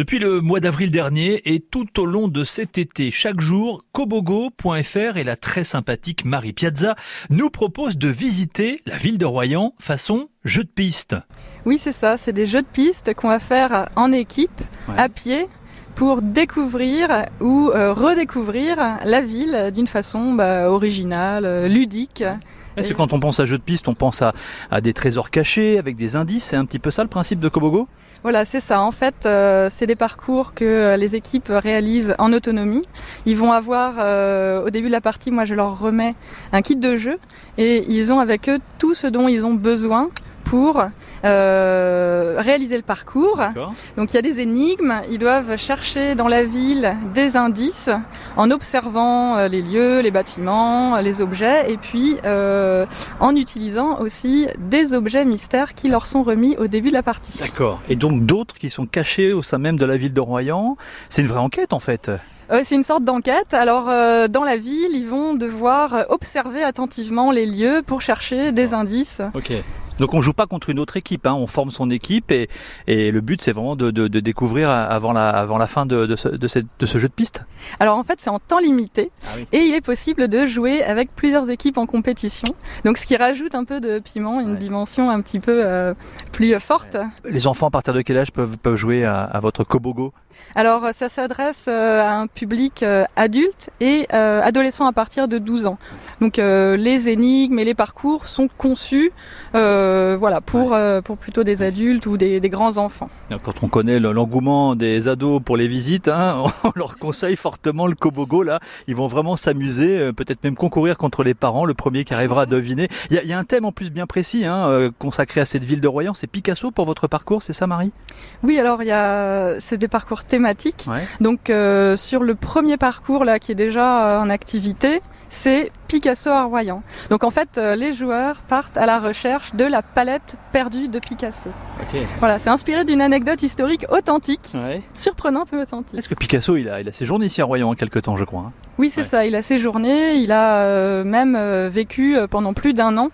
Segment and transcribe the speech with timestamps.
[0.00, 5.18] Depuis le mois d'avril dernier et tout au long de cet été, chaque jour, kobogo.fr
[5.18, 6.96] et la très sympathique Marie Piazza
[7.28, 11.16] nous proposent de visiter la ville de Royan façon jeu de piste.
[11.66, 14.62] Oui, c'est ça, c'est des jeux de piste qu'on va faire en équipe,
[14.96, 15.44] à pied,
[16.00, 22.24] pour découvrir ou euh, redécouvrir la ville d'une façon bah, originale, euh, ludique.
[22.78, 24.32] Est-ce que quand on pense à jeu de piste, on pense à,
[24.70, 26.44] à des trésors cachés avec des indices?
[26.44, 27.86] C'est un petit peu ça le principe de Kobogo?
[28.22, 28.80] Voilà, c'est ça.
[28.80, 32.86] En fait, euh, c'est des parcours que les équipes réalisent en autonomie.
[33.26, 36.14] Ils vont avoir, euh, au début de la partie, moi je leur remets
[36.52, 37.18] un kit de jeu
[37.58, 40.08] et ils ont avec eux tout ce dont ils ont besoin
[40.44, 40.82] pour
[41.24, 43.40] euh, réaliser le parcours.
[43.96, 47.90] Donc il y a des énigmes, ils doivent chercher dans la ville des indices
[48.36, 52.86] en observant euh, les lieux, les bâtiments, les objets et puis euh,
[53.20, 57.38] en utilisant aussi des objets mystères qui leur sont remis au début de la partie.
[57.38, 57.80] D'accord.
[57.88, 60.76] Et donc d'autres qui sont cachés au sein même de la ville de Royan.
[61.08, 62.10] C'est une vraie enquête en fait.
[62.50, 63.54] Euh, c'est une sorte d'enquête.
[63.54, 68.74] Alors euh, dans la ville, ils vont devoir observer attentivement les lieux pour chercher des
[68.74, 69.22] indices.
[69.34, 69.52] Ok.
[70.00, 71.34] Donc on joue pas contre une autre équipe, hein.
[71.34, 72.48] on forme son équipe et,
[72.86, 76.06] et le but c'est vraiment de, de, de, découvrir avant la, avant la fin de,
[76.06, 77.44] de, ce, de, cette, de ce jeu de piste.
[77.80, 79.46] Alors en fait c'est en temps limité ah oui.
[79.52, 82.54] et il est possible de jouer avec plusieurs équipes en compétition.
[82.86, 84.56] Donc ce qui rajoute un peu de piment, une ouais.
[84.56, 85.92] dimension un petit peu euh,
[86.32, 86.94] plus forte.
[86.94, 87.30] Ouais.
[87.30, 90.14] Les enfants à partir de quel âge peuvent, peuvent jouer à, à votre Kobogo?
[90.54, 95.66] Alors ça s'adresse euh, à un public euh, adulte et adolescent à partir de 12
[95.66, 95.78] ans.
[96.22, 99.12] Donc les énigmes et les parcours sont conçus
[99.54, 100.76] euh, voilà, pour, ouais.
[100.76, 103.08] euh, pour plutôt des adultes ou des, des grands enfants.
[103.42, 107.94] Quand on connaît l'engouement des ados pour les visites, hein, on leur conseille fortement le
[107.94, 108.42] Kobogo.
[108.42, 111.64] Là, ils vont vraiment s'amuser, euh, peut-être même concourir contre les parents.
[111.64, 112.88] Le premier qui arrivera à deviner.
[113.10, 115.44] Il y a, y a un thème en plus bien précis hein, euh, consacré à
[115.44, 116.14] cette ville de Royan.
[116.14, 117.92] C'est Picasso pour votre parcours, c'est ça, Marie?
[118.42, 120.86] Oui, alors il y a, c'est des parcours thématiques.
[120.88, 121.02] Ouais.
[121.20, 126.44] Donc euh, sur le premier parcours là, qui est déjà en activité, c'est Picasso à
[126.44, 126.82] Royan.
[127.10, 131.50] Donc en fait, les joueurs partent à la recherche de la palette perdue de Picasso.
[131.88, 132.06] Okay.
[132.20, 134.82] Voilà, c'est inspiré d'une anecdote historique authentique, ouais.
[134.94, 135.98] surprenante mais authentique.
[135.98, 138.24] Est-ce que Picasso, il a, il a séjourné ici à Royan en quelque temps, je
[138.24, 138.52] crois hein?
[138.78, 139.06] Oui, c'est ouais.
[139.06, 143.08] ça, il a séjourné, il a euh, même euh, vécu euh, pendant plus d'un an,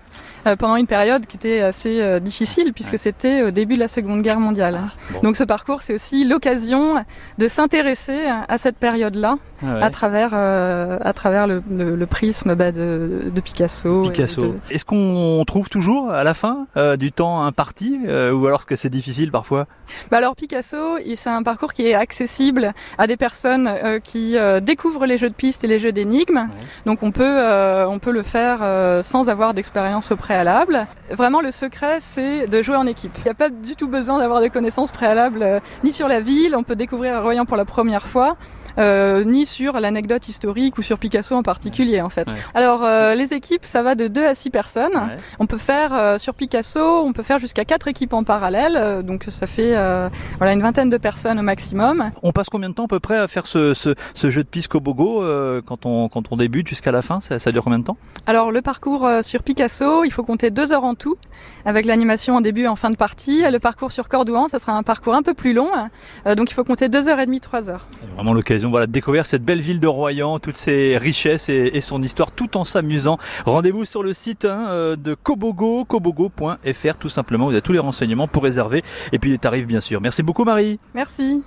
[0.46, 2.98] euh, pendant une période qui était assez euh, difficile, puisque ouais.
[2.98, 4.80] c'était au début de la Seconde Guerre mondiale.
[4.80, 5.20] Ah, bon.
[5.22, 7.04] Donc ce parcours, c'est aussi l'occasion
[7.38, 12.54] de s'intéresser à cette période-là, ah à travers, euh, à travers le, le, le prisme
[12.54, 14.02] bah, de, de, Picasso.
[14.10, 14.40] Picasso.
[14.40, 14.52] De...
[14.70, 18.66] Est-ce qu'on trouve toujours à la fin euh, du temps imparti euh, ou alors est-ce
[18.66, 19.66] que c'est difficile parfois
[20.10, 24.60] bah Alors Picasso, c'est un parcours qui est accessible à des personnes euh, qui euh,
[24.60, 26.36] découvrent les jeux de pistes et les jeux d'énigmes.
[26.36, 26.66] Ouais.
[26.86, 27.40] Donc on peut,
[27.88, 28.58] on peut le faire
[29.02, 30.86] sans avoir d'expérience au préalable.
[31.10, 33.12] Vraiment le secret c'est de jouer en équipe.
[33.18, 36.54] Il n'y a pas du tout besoin d'avoir des connaissances préalables ni sur la ville,
[36.56, 38.36] on peut découvrir Royan pour la première fois
[38.78, 42.28] euh, ni sur l'anecdote historique ou sur Picasso en particulier en fait.
[42.30, 42.36] Ouais.
[42.56, 44.94] Alors euh, les équipes, ça va de 2 à 6 personnes.
[44.94, 45.16] Ouais.
[45.38, 49.02] On peut faire euh, sur Picasso, on peut faire jusqu'à 4 équipes en parallèle, euh,
[49.02, 49.74] donc ça fait
[50.38, 52.10] voilà une vingtaine de personnes au maximum.
[52.22, 54.48] On passe combien de temps à peu près à faire ce, ce, ce jeu de
[54.48, 57.78] piste Kobogo euh, quand on quand on débute jusqu'à la fin ça, ça, dure combien
[57.78, 57.98] de temps?
[58.26, 61.16] Alors le parcours sur Picasso, il faut compter 2 heures en tout
[61.66, 63.44] avec l'animation en début et en fin de partie.
[63.50, 65.68] Le parcours sur Cordouan, ça sera un parcours un peu plus long,
[66.24, 67.86] donc il faut compter 2 heures et demie, 3 heures.
[68.14, 71.82] Vraiment l'occasion voilà, de découvrir cette belle ville de Royan, toutes ses richesses et, et
[71.82, 73.18] son histoire, tout en s'amusant.
[73.44, 77.46] Rendez-vous sur le site hein, euh, de Kobogo, kobogo.fr tout simplement.
[77.46, 80.00] Vous avez tous les renseignements pour réserver et puis les tarifs bien sûr.
[80.00, 80.78] Merci beaucoup Marie.
[80.94, 81.42] Merci.